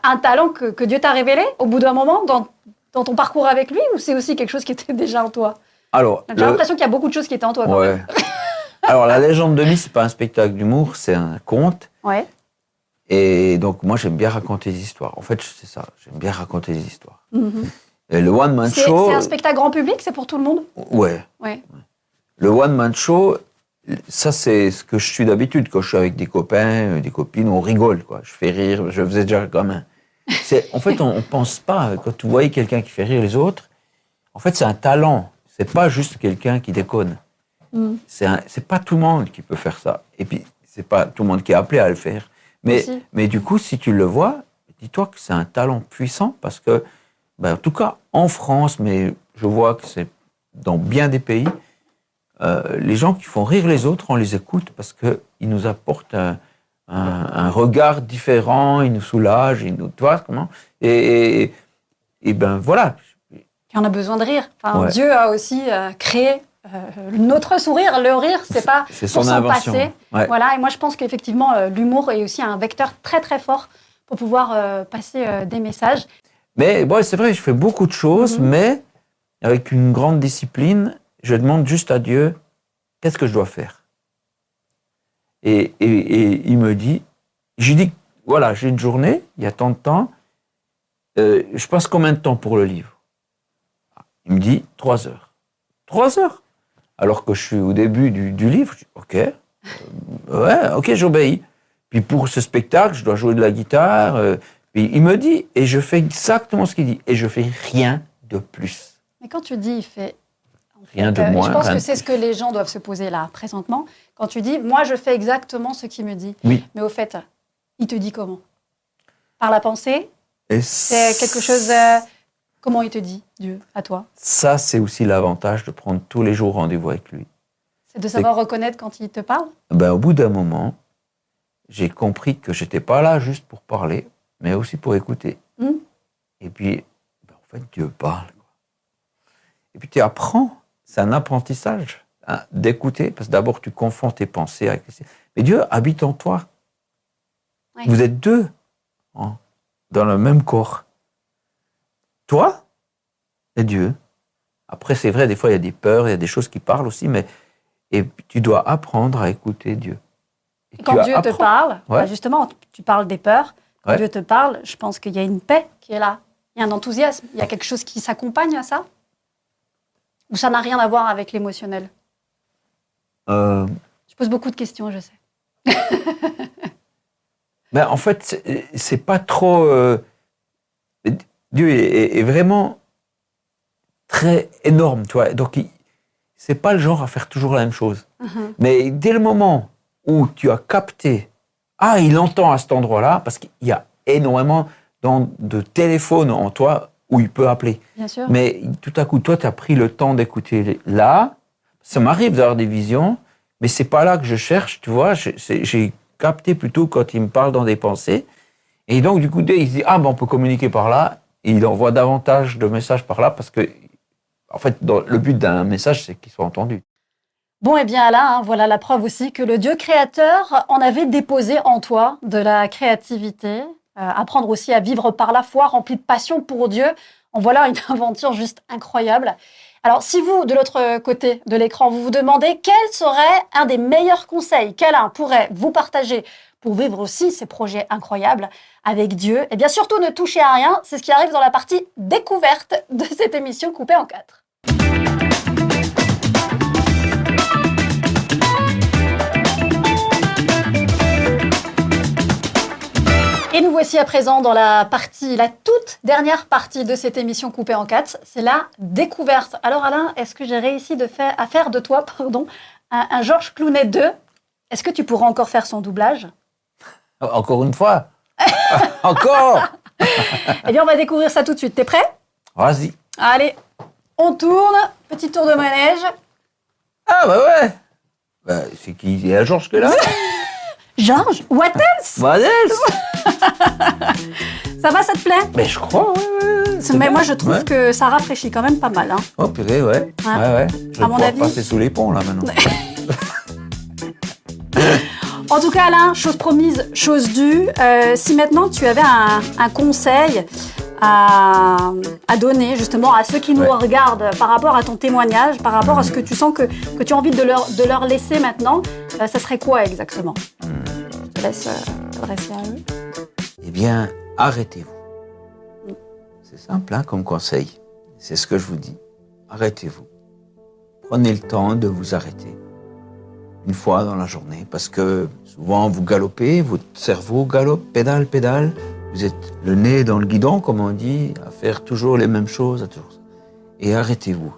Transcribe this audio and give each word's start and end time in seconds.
un 0.04 0.18
talent 0.18 0.50
que, 0.50 0.66
que 0.66 0.84
Dieu 0.84 1.00
t'a 1.00 1.12
révélé 1.12 1.44
au 1.60 1.66
bout 1.66 1.80
d'un 1.80 1.94
moment 1.94 2.24
dans 2.26 2.48
dans 2.94 3.04
ton 3.04 3.16
parcours 3.16 3.48
avec 3.48 3.72
lui 3.72 3.82
ou 3.94 3.98
c'est 3.98 4.16
aussi 4.16 4.36
quelque 4.36 4.50
chose 4.50 4.64
qui 4.64 4.72
était 4.72 4.94
déjà 4.94 5.24
en 5.24 5.30
toi? 5.30 5.56
Alors, 5.92 6.26
j'ai 6.30 6.44
l'impression 6.44 6.74
qu'il 6.76 6.82
y 6.82 6.88
a 6.88 6.90
beaucoup 6.90 7.08
de 7.08 7.14
choses 7.14 7.28
qui 7.28 7.36
étaient 7.36 7.46
en 7.46 7.54
toi. 7.54 7.68
Ouais. 7.68 8.02
Alors, 8.82 9.06
la 9.06 9.20
légende 9.28 9.56
de 9.56 9.64
Mi, 9.64 9.78
c'est 9.78 9.92
pas 9.92 10.04
un 10.04 10.10
spectacle 10.10 10.54
d'humour, 10.54 10.96
c'est 10.96 11.14
un 11.14 11.40
conte. 11.46 11.92
Ouais. 12.04 12.26
Et 13.14 13.58
donc, 13.58 13.84
moi, 13.84 13.98
j'aime 13.98 14.18
bien 14.18 14.30
raconter 14.30 14.72
des 14.72 14.82
histoires. 14.82 15.18
En 15.18 15.22
fait, 15.22 15.42
c'est 15.42 15.68
ça, 15.68 15.86
j'aime 16.04 16.18
bien 16.18 16.32
raconter 16.32 16.74
des 16.74 16.86
histoires. 16.86 17.28
Et 18.10 18.22
le 18.22 18.30
One 18.30 18.56
Man 18.56 18.72
Show. 18.74 19.08
C'est 19.10 19.16
un 19.16 19.22
spectacle 19.22 19.56
grand 19.56 19.72
public, 19.72 19.96
c'est 20.00 20.12
pour 20.12 20.28
tout 20.28 20.38
le 20.38 20.44
monde? 20.44 20.64
Ouais. 20.92 21.24
ouais. 21.40 21.62
Le 22.38 22.50
One 22.50 22.76
Man 22.76 22.94
Show, 22.96 23.38
ça, 24.08 24.32
c'est 24.32 24.72
ce 24.72 24.84
que 24.84 24.98
je 24.98 25.12
suis 25.12 25.26
d'habitude. 25.26 25.70
Quand 25.70 25.82
je 25.82 25.90
suis 25.90 25.98
avec 25.98 26.16
des 26.16 26.26
copains, 26.26 27.00
des 27.00 27.12
copines, 27.12 27.48
on 27.48 27.62
rigole, 27.62 28.04
quoi. 28.04 28.22
Je 28.24 28.32
fais 28.32 28.52
rire, 28.52 28.92
je 28.92 29.06
faisais 29.06 29.24
déjà 29.24 29.48
comme 29.48 29.72
un 29.72 29.86
en 30.74 30.80
fait, 30.80 31.02
on 31.02 31.16
ne 31.16 31.22
pense 31.22 31.60
pas, 31.60 31.98
quand 31.98 32.24
vous 32.24 32.30
voyez 32.30 32.50
quelqu'un 32.50 32.82
qui 32.82 32.90
fait 32.90 33.04
rire 33.04 33.22
les 33.22 33.36
autres, 33.36 33.70
en 34.34 34.40
fait, 34.40 34.56
c'est 34.56 34.66
un 34.66 34.74
talent. 34.74 35.32
C'est 35.48 35.72
pas 35.72 35.90
juste 35.90 36.18
quelqu'un 36.18 36.60
qui 36.60 36.72
déconne. 36.72 37.18
Mm. 37.74 37.96
C'est 38.08 38.68
pas 38.68 38.80
tout 38.80 38.96
le 38.96 39.02
monde 39.02 39.30
qui 39.30 39.42
peut 39.42 39.56
faire 39.56 39.78
ça. 39.78 40.04
Et 40.18 40.26
puis, 40.26 40.44
c'est 40.66 40.88
pas 40.88 41.06
tout 41.06 41.24
le 41.24 41.30
monde 41.30 41.44
qui 41.44 41.52
est 41.52 41.56
appelé 41.56 41.80
à 41.80 41.90
le 41.90 41.96
faire. 41.96 42.30
Mais, 42.64 42.86
mais 43.12 43.28
du 43.28 43.42
coup, 43.42 43.58
si 43.58 43.78
tu 43.78 43.92
le 43.92 44.06
vois, 44.06 44.44
dis-toi 44.82 45.08
que 45.08 45.20
c'est 45.20 45.34
un 45.34 45.46
talent 45.46 45.82
puissant 45.82 46.36
parce 46.42 46.60
que, 46.60 46.84
ben, 47.40 47.54
en 47.54 47.58
tout 47.58 47.72
cas, 47.72 47.98
en 48.12 48.28
France, 48.28 48.80
mais 48.80 49.14
je 49.36 49.46
vois 49.46 49.76
que 49.76 49.86
c'est 49.86 50.08
dans 50.54 50.78
bien 50.78 51.10
des 51.10 51.20
pays, 51.20 51.48
euh, 52.42 52.78
les 52.78 52.96
gens 52.96 53.14
qui 53.14 53.24
font 53.24 53.44
rire 53.44 53.68
les 53.68 53.86
autres, 53.86 54.06
on 54.10 54.16
les 54.16 54.36
écoute 54.36 54.70
parce 54.76 54.94
qu'ils 54.94 55.50
nous 55.50 55.68
apportent 55.68 56.14
un, 56.14 56.40
un, 56.88 57.50
regard 57.50 58.02
différent, 58.02 58.82
il 58.82 58.94
nous 58.94 59.02
soulage, 59.02 59.64
il 59.64 59.76
nous, 59.76 59.90
tu 59.90 60.04
comment? 60.26 60.50
Et, 60.82 61.54
et, 62.22 62.34
ben 62.34 62.58
voilà. 62.58 62.96
on 63.76 63.84
a 63.84 63.90
besoin 63.90 64.18
de 64.18 64.24
rire. 64.24 64.50
Enfin, 64.62 64.88
Dieu 64.88 65.12
a 65.12 65.30
aussi 65.30 65.62
euh, 65.70 65.92
créé 65.94 66.42
euh, 66.66 67.12
notre 67.12 67.60
sourire, 67.60 68.00
le 68.00 68.16
rire, 68.16 68.40
c'est 68.46 68.66
pas 68.66 68.86
c'est. 68.90 69.08
Passer. 69.12 69.92
Voilà, 70.12 70.56
et 70.56 70.58
moi 70.58 70.70
je 70.70 70.78
pense 70.78 70.96
qu'effectivement 70.96 71.54
euh, 71.54 71.70
l'humour 71.70 72.12
est 72.12 72.24
aussi 72.24 72.42
un 72.42 72.58
vecteur 72.58 72.94
très 73.02 73.22
très 73.22 73.40
fort 73.40 73.70
pour 74.06 74.18
pouvoir 74.18 74.86
passer 74.88 75.26
des 75.46 75.60
messages. 75.60 76.06
Mais 76.58 76.86
bon, 76.86 77.04
c'est 77.04 77.16
vrai, 77.16 77.34
je 77.34 77.42
fais 77.42 77.54
beaucoup 77.54 77.88
de 77.88 77.94
choses, 77.94 78.38
mhm. 78.38 78.48
mais 78.48 78.84
avec 79.42 79.72
une 79.72 79.92
grande 79.92 80.20
discipline, 80.20 81.00
je 81.24 81.36
demande 81.36 81.66
juste 81.68 81.90
à 81.90 82.00
Dieu 82.00 82.36
qu'est-ce 83.02 83.18
que 83.18 83.28
je 83.28 83.34
dois 83.34 83.46
faire? 83.46 83.84
Et, 85.42 85.74
il 85.82 86.58
me 86.58 86.74
dit, 86.74 87.04
j'ai 87.58 87.76
dit, 87.76 87.92
voilà, 88.26 88.54
j'ai 88.54 88.70
une 88.70 88.80
journée, 88.80 89.22
il 89.38 89.44
y 89.44 89.48
a 89.48 89.52
tant 89.52 89.72
de 89.72 89.76
temps, 89.76 90.10
euh, 91.20 91.44
je 91.54 91.68
passe 91.68 91.88
combien 91.88 92.14
de 92.14 92.18
temps 92.18 92.38
pour 92.38 92.56
le 92.56 92.64
livre? 92.64 93.02
Il 94.26 94.34
me 94.36 94.40
dit, 94.40 94.64
trois 94.78 95.06
heures. 95.08 95.34
Trois 95.86 96.18
heures? 96.18 96.43
Alors 97.04 97.26
que 97.26 97.34
je 97.34 97.42
suis 97.42 97.60
au 97.60 97.74
début 97.74 98.12
du, 98.12 98.50
livre, 98.50 98.72
je 98.72 98.80
dis, 98.80 98.88
ok, 98.96 99.16
euh, 99.16 100.46
ouais, 100.46 100.74
ok, 100.74 100.94
j'obéis. 100.94 101.44
Puis 101.90 102.00
pour 102.00 102.30
ce 102.30 102.40
spectacle, 102.40 102.96
je 102.96 103.04
dois 103.04 103.18
jouer 103.18 103.36
de 103.36 103.42
la 103.42 103.52
guitare. 103.52 104.16
Euh, 104.16 104.38
puis 104.72 104.90
il 104.94 105.02
me 105.02 105.18
dit, 105.18 105.46
et 105.54 105.66
je 105.66 105.82
fais 105.82 105.98
exactement 105.98 106.66
ce 106.66 106.76
qu'il 106.76 106.86
dit, 106.86 107.02
et 107.06 107.16
je 107.16 107.28
fais 107.28 107.46
rien 107.74 108.02
de 108.30 108.38
plus. 108.38 108.94
Mais 109.20 109.28
quand 109.28 109.42
tu 109.42 109.58
dis, 109.58 109.76
il 109.80 109.84
fait 109.84 110.16
Rien 110.94 111.12
de 111.12 111.22
moins. 111.24 111.48
Je 111.48 111.52
pense 111.52 111.70
que 111.70 111.80
c'est 111.80 111.98
ce 111.98 112.04
que 112.04 112.14
les 112.14 112.34
gens 112.34 112.54
doivent 112.54 112.70
se 112.70 112.80
poser 112.80 113.10
là, 113.10 113.30
présentement. 113.34 113.86
Quand 114.16 114.28
tu 114.28 114.42
dis, 114.42 114.60
moi, 114.60 114.86
je 114.86 114.96
fais 114.96 115.14
exactement 115.14 115.74
ce 115.74 115.88
qu'il 115.88 116.06
me 116.06 116.14
dit. 116.14 116.36
Oui. 116.46 116.64
Mais 116.74 116.82
au 116.82 116.90
fait, 116.90 117.18
il 117.80 117.88
te 117.88 117.96
dit 117.96 118.14
comment? 118.14 118.40
Par 119.40 119.52
la 119.52 119.60
pensée? 119.60 120.10
C'est 120.62 121.18
quelque 121.20 121.42
chose. 121.42 121.70
Comment 122.64 122.82
il 122.82 122.90
te 122.90 122.98
dit, 122.98 123.22
Dieu, 123.42 123.60
à 123.76 123.82
toi? 123.82 124.06
Ça, 124.16 124.58
c'est 124.58 124.80
aussi 124.80 125.04
l'avantage 125.04 125.66
de 125.66 125.72
prendre 125.72 126.00
tous 126.08 126.24
les 126.24 126.34
jours 126.34 126.54
rendez-vous 126.54 126.92
avec 126.92 127.12
lui. 127.12 127.28
C'est 127.84 128.00
de 128.00 128.08
savoir 128.08 128.38
reconnaître 128.38 128.78
quand 128.78 129.02
il 129.02 129.10
te 129.10 129.20
parle? 129.20 129.50
Ben, 129.70 129.92
Au 129.92 129.98
bout 129.98 130.14
d'un 130.14 130.30
moment, 130.30 130.74
j'ai 131.68 131.90
compris 131.90 132.40
que 132.40 132.54
j'étais 132.54 132.80
pas 132.80 133.02
là 133.02 133.20
juste 133.20 133.46
pour 133.46 133.60
parler, 133.60 134.08
mais 134.40 134.54
aussi 134.54 134.78
pour 134.78 134.96
écouter. 134.96 135.38
Hmm. 135.58 135.74
Et 136.40 136.50
puis, 136.50 136.86
ben, 137.28 137.36
en 137.36 137.48
fait, 137.52 137.64
Dieu 137.74 137.90
parle. 137.90 138.28
Et 139.76 139.80
puis 139.80 139.90
tu 139.90 140.00
apprends, 140.00 140.56
c'est 140.86 141.02
un 141.02 141.12
apprentissage 141.12 142.06
hein, 142.28 142.44
d'écouter, 142.54 143.12
parce 143.12 143.28
que 143.28 143.34
d'abord 143.34 143.60
tu 143.60 143.72
confonds 143.72 144.12
tes 144.12 144.26
pensées 144.26 144.70
avec 144.70 144.88
les... 144.88 145.06
Mais 145.36 145.44
Dieu 145.44 145.66
habite 145.70 146.02
en 146.04 146.14
toi. 146.14 146.48
Vous 147.88 148.02
êtes 148.02 148.22
deux 148.22 148.48
hein, 149.16 149.38
dans 149.92 150.06
le 150.06 150.18
même 150.18 150.44
corps. 150.44 150.83
Toi 152.34 152.66
et 153.56 153.64
Dieu. 153.64 153.94
Après, 154.68 154.96
c'est 154.96 155.12
vrai, 155.12 155.28
des 155.28 155.36
fois, 155.36 155.52
il 155.52 155.54
y 155.54 155.56
a 155.56 155.60
des 155.60 155.72
peurs, 155.72 156.08
il 156.08 156.10
y 156.10 156.16
a 156.16 156.18
des 156.18 156.26
choses 156.26 156.48
qui 156.48 156.58
parlent 156.58 156.88
aussi, 156.88 157.08
mais 157.08 157.28
et 157.92 158.10
tu 158.28 158.42
dois 158.42 158.68
apprendre 158.68 159.22
à 159.22 159.30
écouter 159.30 159.76
Dieu. 159.76 160.00
quand 160.84 161.04
Dieu 161.04 161.14
te 161.22 161.32
parle, 161.38 161.80
bah, 161.88 162.08
justement, 162.08 162.50
tu 162.72 162.82
parles 162.82 163.06
des 163.06 163.20
peurs. 163.20 163.54
Quand 163.84 163.98
Dieu 163.98 164.10
te 164.10 164.18
parle, 164.18 164.62
je 164.64 164.76
pense 164.76 164.98
qu'il 164.98 165.14
y 165.14 165.20
a 165.20 165.22
une 165.22 165.42
paix 165.42 165.70
qui 165.80 165.94
est 165.94 166.00
là. 166.00 166.22
Il 166.56 166.62
y 166.62 166.64
a 166.64 166.68
un 166.68 166.72
enthousiasme. 166.72 167.28
Il 167.36 167.40
y 167.40 167.44
a 167.44 167.46
quelque 167.46 167.66
chose 167.66 167.84
qui 167.84 168.00
s'accompagne 168.00 168.58
à 168.58 168.64
ça. 168.64 168.84
Ou 170.32 170.36
ça 170.36 170.50
n'a 170.50 170.62
rien 170.62 170.80
à 170.80 170.88
voir 170.88 171.06
avec 171.06 171.34
l'émotionnel? 171.34 171.88
Euh... 173.30 173.68
Je 174.08 174.16
pose 174.16 174.30
beaucoup 174.30 174.50
de 174.50 174.56
questions, 174.56 174.90
je 174.90 174.98
sais. 174.98 175.14
ben, 177.72 177.88
en 177.90 177.98
fait, 177.98 178.44
c'est 178.74 179.06
pas 179.06 179.20
trop. 179.20 179.66
Euh, 179.66 180.04
Dieu 181.54 181.70
est, 181.70 182.24
vraiment 182.24 182.80
très 184.08 184.50
énorme, 184.64 185.06
tu 185.06 185.14
vois. 185.14 185.34
Donc, 185.34 185.58
c'est 186.36 186.56
pas 186.56 186.74
le 186.74 186.80
genre 186.80 187.02
à 187.02 187.08
faire 187.08 187.30
toujours 187.30 187.54
la 187.54 187.62
même 187.62 187.72
chose. 187.72 188.06
Mhm. 188.20 188.54
Mais 188.60 188.92
dès 188.92 189.14
le 189.14 189.20
moment 189.20 189.70
où 190.06 190.28
tu 190.28 190.52
as 190.52 190.58
capté, 190.58 191.30
ah, 191.78 192.00
il 192.00 192.18
entend 192.18 192.52
à 192.52 192.58
cet 192.58 192.72
endroit-là, 192.72 193.22
parce 193.24 193.38
qu'il 193.38 193.52
y 193.62 193.72
a 193.72 193.86
énormément 194.06 194.68
de 195.40 195.62
téléphones 195.62 196.32
en 196.32 196.50
toi 196.50 196.92
où 197.10 197.20
il 197.20 197.30
peut 197.30 197.50
appeler. 197.50 197.80
Bien 197.96 198.08
sûr. 198.08 198.26
Mais 198.30 198.62
tout 198.82 198.94
à 198.96 199.06
coup, 199.06 199.20
toi, 199.20 199.38
tu 199.38 199.46
as 199.46 199.52
pris 199.52 199.76
le 199.76 199.90
temps 199.90 200.14
d'écouter 200.14 200.80
là. 200.86 201.36
Ça 201.82 202.00
m'arrive 202.00 202.36
d'avoir 202.36 202.56
des 202.56 202.66
visions, 202.66 203.18
mais 203.62 203.68
c'est 203.68 203.84
pas 203.84 204.06
là 204.06 204.18
que 204.18 204.26
je 204.26 204.36
cherche, 204.36 204.82
tu 204.82 204.90
vois. 204.90 205.14
J'ai 205.14 205.94
capté 206.18 206.56
plutôt 206.56 206.88
quand 206.88 207.14
il 207.14 207.22
me 207.22 207.28
parle 207.28 207.52
dans 207.52 207.66
des 207.66 207.76
pensées. 207.76 208.26
Et 208.88 209.02
donc, 209.02 209.20
du 209.20 209.30
coup, 209.30 209.42
il 209.42 209.68
se 209.68 209.74
dit, 209.74 209.84
ah, 209.86 210.00
ben, 210.00 210.10
on 210.10 210.14
peut 210.14 210.26
communiquer 210.26 210.70
par 210.70 210.90
là. 210.90 211.20
Et 211.44 211.52
il 211.52 211.66
envoie 211.66 211.92
davantage 211.92 212.58
de 212.58 212.68
messages 212.68 213.04
par 213.04 213.20
là 213.20 213.32
parce 213.32 213.50
que, 213.50 213.70
en 214.52 214.58
fait, 214.58 214.78
le 214.82 215.18
but 215.18 215.38
d'un 215.38 215.64
message, 215.64 216.04
c'est 216.04 216.16
qu'il 216.16 216.32
soit 216.32 216.46
entendu. 216.46 216.84
Bon, 217.64 217.78
et 217.78 217.82
eh 217.82 217.86
bien 217.86 218.12
là, 218.12 218.36
hein, 218.36 218.42
voilà 218.44 218.68
la 218.68 218.78
preuve 218.78 219.06
aussi 219.06 219.32
que 219.32 219.42
le 219.42 219.58
Dieu 219.58 219.76
créateur 219.76 220.66
en 220.68 220.82
avait 220.82 221.06
déposé 221.06 221.60
en 221.64 221.80
toi 221.80 222.18
de 222.22 222.38
la 222.38 222.68
créativité, 222.68 223.62
euh, 223.62 223.66
apprendre 223.96 224.50
aussi 224.50 224.74
à 224.74 224.82
vivre 224.82 225.12
par 225.12 225.32
la 225.32 225.44
foi, 225.44 225.68
rempli 225.68 225.96
de 225.96 226.02
passion 226.02 226.42
pour 226.42 226.68
Dieu. 226.68 226.86
En 227.32 227.40
voilà 227.40 227.70
une 227.70 227.76
aventure 227.90 228.34
juste 228.34 228.64
incroyable. 228.68 229.38
Alors, 229.86 230.02
si 230.02 230.22
vous, 230.22 230.46
de 230.46 230.54
l'autre 230.54 231.00
côté 231.00 231.42
de 231.46 231.58
l'écran, 231.58 231.90
vous 231.90 232.04
vous 232.04 232.10
demandez 232.10 232.58
quel 232.64 232.74
serait 232.94 233.42
un 233.54 233.66
des 233.66 233.78
meilleurs 233.78 234.28
conseils 234.28 234.74
qu'Alain 234.76 235.10
pourrait 235.10 235.50
vous 235.52 235.72
partager 235.72 236.24
pour 236.62 236.76
vivre 236.76 237.00
aussi 237.00 237.34
ces 237.34 237.46
projets 237.46 237.86
incroyables 237.90 238.50
avec 238.86 239.16
Dieu, 239.16 239.46
eh 239.52 239.58
bien 239.58 239.68
surtout 239.68 240.00
ne 240.00 240.10
touchez 240.10 240.40
à 240.40 240.54
rien, 240.54 240.80
c'est 240.84 240.98
ce 240.98 241.04
qui 241.04 241.12
arrive 241.12 241.32
dans 241.32 241.42
la 241.42 241.52
partie 241.52 241.86
découverte 241.98 242.74
de 242.90 243.04
cette 243.04 243.36
émission 243.36 243.74
coupée 243.74 243.96
en 243.96 244.06
quatre. 244.06 244.43
Et 253.56 253.62
nous 253.62 253.70
voici 253.70 254.00
à 254.00 254.04
présent 254.04 254.42
dans 254.42 254.54
la 254.54 254.84
partie, 254.84 255.36
la 255.36 255.48
toute 255.48 256.00
dernière 256.04 256.48
partie 256.48 256.86
de 256.86 256.96
cette 256.96 257.18
émission 257.18 257.52
coupée 257.52 257.76
en 257.76 257.86
quatre, 257.86 258.18
c'est 258.24 258.42
la 258.42 258.66
découverte. 258.80 259.58
Alors 259.62 259.86
Alain, 259.86 260.12
est-ce 260.16 260.34
que 260.34 260.44
j'ai 260.44 260.58
réussi 260.58 260.98
de 260.98 261.06
faire, 261.06 261.36
à 261.38 261.46
faire 261.46 261.70
de 261.70 261.80
toi 261.80 262.04
pardon, 262.18 262.48
un, 262.90 263.08
un 263.12 263.22
Georges 263.22 263.54
Clounet 263.54 263.86
2 263.86 264.12
Est-ce 264.72 264.84
que 264.84 264.90
tu 264.90 265.04
pourras 265.04 265.28
encore 265.28 265.50
faire 265.50 265.68
son 265.68 265.82
doublage? 265.82 266.28
Encore 267.22 267.64
une 267.64 267.76
fois 267.76 268.08
Encore 269.04 269.60
Eh 270.68 270.72
bien, 270.72 270.82
on 270.82 270.88
va 270.88 270.96
découvrir 270.96 271.30
ça 271.30 271.44
tout 271.44 271.54
de 271.54 271.60
suite. 271.60 271.76
T'es 271.76 271.86
prêt? 271.86 272.04
Vas-y. 272.56 272.92
Allez, 273.20 273.56
on 274.18 274.34
tourne. 274.34 274.76
Petit 275.10 275.32
tour 275.32 275.46
de 275.46 275.54
manège. 275.54 276.02
Ah, 277.06 277.28
bah 277.28 277.38
ouais. 277.38 277.72
Bah, 278.46 278.62
c'est 278.84 278.94
qui? 278.94 279.16
Y 279.16 279.36
a 279.36 279.44
Georges 279.46 279.70
que 279.70 279.78
là 279.78 279.92
Georges 280.98 281.44
What 281.50 281.74
else? 281.76 282.20
What 282.20 282.40
else? 282.40 282.80
Ça 284.84 284.90
va, 284.90 285.02
ça 285.02 285.14
te 285.14 285.20
plaît? 285.20 285.50
Mais 285.56 285.66
je 285.66 285.80
crois, 285.80 286.12
ouais, 286.12 286.20
ouais. 286.20 286.98
Mais 286.98 287.10
moi, 287.10 287.24
je 287.24 287.32
trouve 287.32 287.64
que 287.64 287.94
ça 287.94 288.08
rafraîchit 288.08 288.52
quand 288.52 288.62
même 288.62 288.80
pas 288.80 288.90
mal. 288.90 289.12
Hein. 289.12 289.16
Oh, 289.38 289.48
purée, 289.48 289.82
ouais. 289.82 290.14
Ouais, 290.26 290.54
ouais. 290.54 290.68
Je 290.92 291.00
vais 291.00 291.08
mon 291.08 291.22
avis. 291.22 291.40
passer 291.40 291.64
sous 291.64 291.80
les 291.80 291.90
ponts, 291.90 292.12
là, 292.12 292.20
maintenant. 292.22 292.54
En 295.50 295.60
tout 295.60 295.70
cas, 295.70 295.84
Alain, 295.84 296.14
chose 296.16 296.36
promise, 296.36 296.90
chose 296.94 297.30
due. 297.30 297.68
Euh, 297.80 298.14
si 298.16 298.36
maintenant 298.36 298.70
tu 298.70 298.88
avais 298.88 299.02
un, 299.60 299.70
conseil 299.70 300.46
à, 301.00 301.92
donner 302.40 302.76
justement 302.76 303.14
à 303.14 303.24
ceux 303.24 303.40
qui 303.40 303.54
nous 303.54 303.70
regardent 303.70 304.32
par 304.40 304.48
rapport 304.48 304.76
à 304.76 304.84
ton 304.84 304.96
témoignage, 304.96 305.58
par 305.60 305.74
rapport 305.74 306.00
à 306.00 306.04
ce 306.04 306.12
que 306.12 306.22
tu 306.22 306.34
sens 306.34 306.54
que, 306.56 306.64
que 306.98 307.04
tu 307.04 307.14
as 307.14 307.18
envie 307.18 307.30
de 307.30 307.44
leur, 307.44 307.68
de 307.70 307.84
leur 307.84 308.08
laisser 308.08 308.40
maintenant, 308.40 308.82
ça 309.18 309.40
serait 309.40 309.60
quoi 309.60 309.84
exactement 309.86 310.34
Je 310.62 311.28
te 311.30 311.42
laisse 311.42 311.68
euh, 311.68 312.12
t'adresser 312.12 312.54
à 312.54 312.68
eux. 312.70 312.82
Eh 313.64 313.72
bien, 313.72 314.10
arrêtez-vous. 314.38 314.90
C'est 316.42 316.60
simple 316.60 316.94
hein, 316.94 317.04
comme 317.04 317.24
conseil. 317.24 317.80
C'est 318.18 318.36
ce 318.36 318.48
que 318.48 318.58
je 318.58 318.66
vous 318.66 318.76
dis. 318.76 318.98
Arrêtez-vous. 319.50 320.06
Prenez 321.10 321.32
le 321.32 321.40
temps 321.40 321.76
de 321.76 321.88
vous 321.88 322.16
arrêter 322.16 322.56
une 323.66 323.74
fois 323.74 324.04
dans 324.04 324.16
la 324.16 324.26
journée, 324.26 324.66
parce 324.70 324.90
que 324.90 325.30
souvent 325.46 325.88
vous 325.88 326.04
galopez, 326.04 326.62
votre 326.62 326.84
cerveau 326.94 327.46
galope, 327.46 327.82
pédale, 327.94 328.26
pédale, 328.26 328.74
vous 329.14 329.24
êtes 329.24 329.54
le 329.64 329.76
nez 329.76 330.04
dans 330.04 330.20
le 330.20 330.26
guidon, 330.26 330.60
comme 330.60 330.82
on 330.82 330.92
dit, 330.92 331.34
à 331.46 331.50
faire 331.50 331.84
toujours 331.84 332.18
les 332.18 332.28
mêmes 332.28 332.48
choses, 332.48 332.84
à 332.84 332.88
toujours... 332.88 333.12
et 333.80 333.96
arrêtez-vous. 333.96 334.54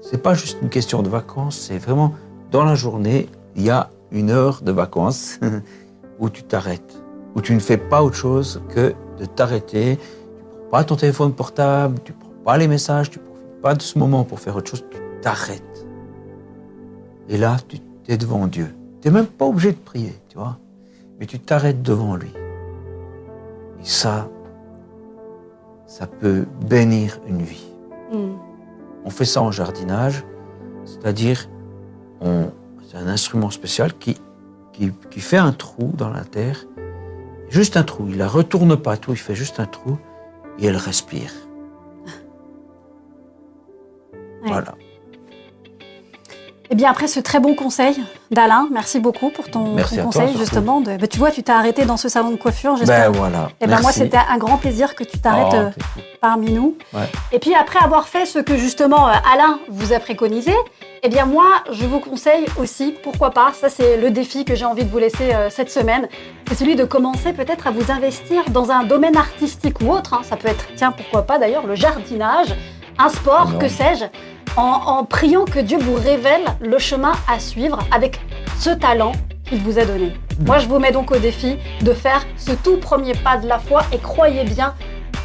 C'est 0.00 0.20
pas 0.20 0.34
juste 0.34 0.58
une 0.62 0.68
question 0.68 1.02
de 1.02 1.08
vacances, 1.08 1.58
c'est 1.68 1.78
vraiment 1.78 2.14
dans 2.50 2.64
la 2.64 2.74
journée, 2.74 3.28
il 3.56 3.62
y 3.62 3.70
a 3.70 3.90
une 4.10 4.30
heure 4.30 4.62
de 4.62 4.72
vacances 4.72 5.38
où 6.18 6.28
tu 6.30 6.42
t'arrêtes, 6.42 7.02
où 7.34 7.40
tu 7.40 7.54
ne 7.54 7.60
fais 7.60 7.76
pas 7.76 8.02
autre 8.02 8.16
chose 8.16 8.62
que 8.68 8.94
de 9.18 9.24
t'arrêter. 9.24 9.96
Tu 9.96 10.02
prends 10.60 10.78
pas 10.78 10.84
ton 10.84 10.96
téléphone 10.96 11.32
portable, 11.32 11.98
tu 12.04 12.12
prends 12.12 12.30
pas 12.44 12.56
les 12.58 12.68
messages, 12.68 13.10
tu 13.10 13.18
profites 13.18 13.60
pas 13.62 13.74
de 13.74 13.82
ce 13.82 13.98
moment 13.98 14.24
pour 14.24 14.40
faire 14.40 14.56
autre 14.56 14.70
chose, 14.70 14.84
tu 14.90 14.98
t'arrêtes. 15.20 15.86
Et 17.28 17.36
là, 17.36 17.56
tu 17.68 17.78
es 18.08 18.16
devant 18.16 18.46
Dieu. 18.46 18.74
Tu 19.00 19.08
n'es 19.08 19.14
même 19.14 19.26
pas 19.26 19.46
obligé 19.46 19.72
de 19.72 19.76
prier, 19.76 20.14
tu 20.28 20.36
vois. 20.36 20.58
Mais 21.18 21.26
tu 21.26 21.38
t'arrêtes 21.38 21.82
devant 21.82 22.16
lui. 22.16 22.32
Et 23.80 23.84
ça, 23.84 24.28
ça 25.86 26.06
peut 26.06 26.46
bénir 26.66 27.20
une 27.26 27.42
vie. 27.42 27.66
Hmm. 28.12 28.32
On 29.04 29.10
fait 29.10 29.24
ça 29.24 29.42
en 29.42 29.50
jardinage, 29.50 30.24
c'est-à-dire, 30.84 31.48
c'est 32.92 32.98
un 32.98 33.08
instrument 33.08 33.50
spécial 33.50 33.96
qui, 33.96 34.18
qui, 34.74 34.92
qui, 35.10 35.20
fait 35.20 35.38
un 35.38 35.52
trou 35.52 35.92
dans 35.96 36.10
la 36.10 36.24
terre, 36.24 36.66
juste 37.48 37.78
un 37.78 37.84
trou. 37.84 38.08
Il 38.10 38.18
la 38.18 38.28
retourne 38.28 38.76
pas 38.76 38.98
tout, 38.98 39.12
il 39.12 39.16
fait 39.16 39.34
juste 39.34 39.60
un 39.60 39.66
trou 39.66 39.98
et 40.58 40.66
elle 40.66 40.76
respire. 40.76 41.32
Voilà. 44.44 44.74
Eh 46.72 46.74
bien, 46.74 46.90
après 46.90 47.06
ce 47.06 47.20
très 47.20 47.38
bon 47.38 47.54
conseil 47.54 48.02
d'Alain, 48.30 48.66
merci 48.72 48.98
beaucoup 48.98 49.28
pour 49.28 49.50
ton, 49.50 49.76
conseil, 50.02 50.34
justement. 50.38 50.80
De, 50.80 50.96
bah, 50.96 51.06
tu 51.06 51.18
vois, 51.18 51.30
tu 51.30 51.42
t'es 51.42 51.52
arrêté 51.52 51.84
dans 51.84 51.98
ce 51.98 52.08
salon 52.08 52.30
de 52.30 52.36
coiffure, 52.36 52.78
j'espère. 52.78 53.12
Ben 53.12 53.18
voilà. 53.18 53.48
Et 53.60 53.64
eh 53.64 53.66
ben 53.66 53.78
moi, 53.82 53.92
c'était 53.92 54.16
un 54.16 54.38
grand 54.38 54.56
plaisir 54.56 54.94
que 54.94 55.04
tu 55.04 55.18
t'arrêtes 55.18 55.52
oh, 55.52 55.56
euh, 55.56 55.70
parmi 56.22 56.50
nous. 56.52 56.78
Et 57.30 57.38
puis, 57.40 57.54
après 57.54 57.78
avoir 57.84 58.08
fait 58.08 58.24
ce 58.24 58.38
que, 58.38 58.56
justement, 58.56 59.06
euh, 59.06 59.12
Alain 59.34 59.58
vous 59.68 59.92
a 59.92 60.00
préconisé, 60.00 60.54
eh 61.02 61.10
bien, 61.10 61.26
moi, 61.26 61.44
je 61.70 61.84
vous 61.84 62.00
conseille 62.00 62.46
aussi, 62.58 62.94
pourquoi 63.02 63.32
pas, 63.32 63.52
ça, 63.52 63.68
c'est 63.68 63.98
le 63.98 64.10
défi 64.10 64.46
que 64.46 64.54
j'ai 64.54 64.64
envie 64.64 64.86
de 64.86 64.90
vous 64.90 64.96
laisser 64.96 65.34
euh, 65.34 65.50
cette 65.50 65.70
semaine, 65.70 66.08
c'est 66.48 66.54
celui 66.54 66.74
de 66.74 66.84
commencer 66.84 67.34
peut-être 67.34 67.66
à 67.66 67.70
vous 67.70 67.92
investir 67.92 68.44
dans 68.48 68.70
un 68.70 68.84
domaine 68.84 69.18
artistique 69.18 69.82
ou 69.82 69.92
autre. 69.92 70.14
Hein. 70.14 70.22
Ça 70.22 70.36
peut 70.36 70.48
être, 70.48 70.64
tiens, 70.74 70.92
pourquoi 70.92 71.26
pas 71.26 71.38
d'ailleurs, 71.38 71.66
le 71.66 71.74
jardinage, 71.74 72.56
un 72.98 73.10
sport, 73.10 73.58
que 73.58 73.68
sais-je 73.68 74.06
en, 74.56 75.04
priant 75.04 75.44
que 75.44 75.58
Dieu 75.58 75.78
vous 75.78 75.94
révèle 75.94 76.44
le 76.60 76.78
chemin 76.78 77.12
à 77.28 77.38
suivre 77.38 77.78
avec 77.90 78.20
ce 78.58 78.70
talent 78.70 79.12
qu'il 79.46 79.60
vous 79.60 79.78
a 79.78 79.84
donné. 79.84 80.12
Moi, 80.46 80.58
je 80.58 80.68
vous 80.68 80.78
mets 80.78 80.92
donc 80.92 81.10
au 81.10 81.18
défi 81.18 81.56
de 81.82 81.92
faire 81.92 82.24
ce 82.36 82.52
tout 82.52 82.76
premier 82.76 83.14
pas 83.14 83.36
de 83.36 83.46
la 83.46 83.58
foi 83.58 83.82
et 83.92 83.98
croyez 83.98 84.44
bien, 84.44 84.74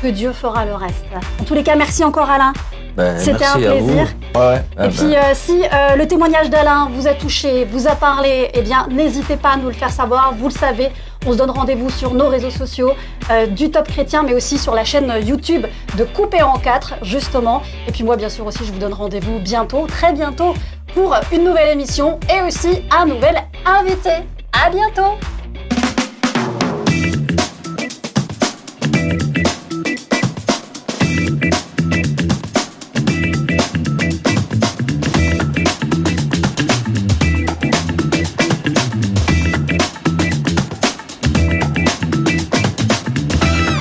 que 0.01 0.07
Dieu 0.07 0.31
fera 0.31 0.65
le 0.65 0.75
reste. 0.75 1.05
En 1.41 1.43
tous 1.43 1.53
les 1.53 1.63
cas, 1.63 1.75
merci 1.75 2.03
encore 2.03 2.29
Alain. 2.29 2.53
Ben, 2.97 3.15
C'était 3.19 3.45
un 3.45 3.57
plaisir. 3.57 4.07
Ouais, 4.33 4.41
ouais. 4.41 4.62
Ah 4.75 4.86
Et 4.86 4.88
ben, 4.88 4.89
puis, 4.89 5.15
euh, 5.15 5.19
si 5.36 5.62
euh, 5.62 5.95
le 5.95 6.07
témoignage 6.07 6.49
d'Alain 6.49 6.89
vous 6.91 7.05
a 7.05 7.13
touché, 7.13 7.63
vous 7.65 7.88
a 7.88 7.93
parlé, 7.93 8.49
eh 8.55 8.62
bien, 8.63 8.88
n'hésitez 8.89 9.38
pas 9.38 9.51
à 9.51 9.57
nous 9.57 9.67
le 9.67 9.73
faire 9.73 9.91
savoir. 9.91 10.33
Vous 10.36 10.47
le 10.47 10.53
savez, 10.53 10.89
on 11.27 11.31
se 11.31 11.38
donne 11.38 11.51
rendez-vous 11.51 11.91
sur 11.91 12.15
nos 12.15 12.27
réseaux 12.27 12.49
sociaux 12.49 12.93
euh, 13.29 13.45
du 13.45 13.69
Top 13.69 13.88
Chrétien, 13.88 14.23
mais 14.23 14.33
aussi 14.33 14.57
sur 14.57 14.73
la 14.73 14.83
chaîne 14.83 15.13
YouTube 15.23 15.67
de 15.95 16.03
Coupé 16.05 16.41
en 16.41 16.53
4, 16.57 16.95
justement. 17.03 17.62
Et 17.88 17.91
puis 17.91 18.03
moi, 18.03 18.15
bien 18.15 18.29
sûr, 18.29 18.47
aussi, 18.47 18.65
je 18.65 18.71
vous 18.73 18.79
donne 18.79 18.93
rendez-vous 18.93 19.38
bientôt, 19.38 19.86
très 19.86 20.12
bientôt, 20.12 20.55
pour 20.95 21.15
une 21.31 21.43
nouvelle 21.43 21.69
émission 21.69 22.19
et 22.36 22.41
aussi 22.47 22.81
un 22.89 23.05
nouvel 23.05 23.36
invité. 23.63 24.25
À 24.51 24.71
bientôt 24.71 25.19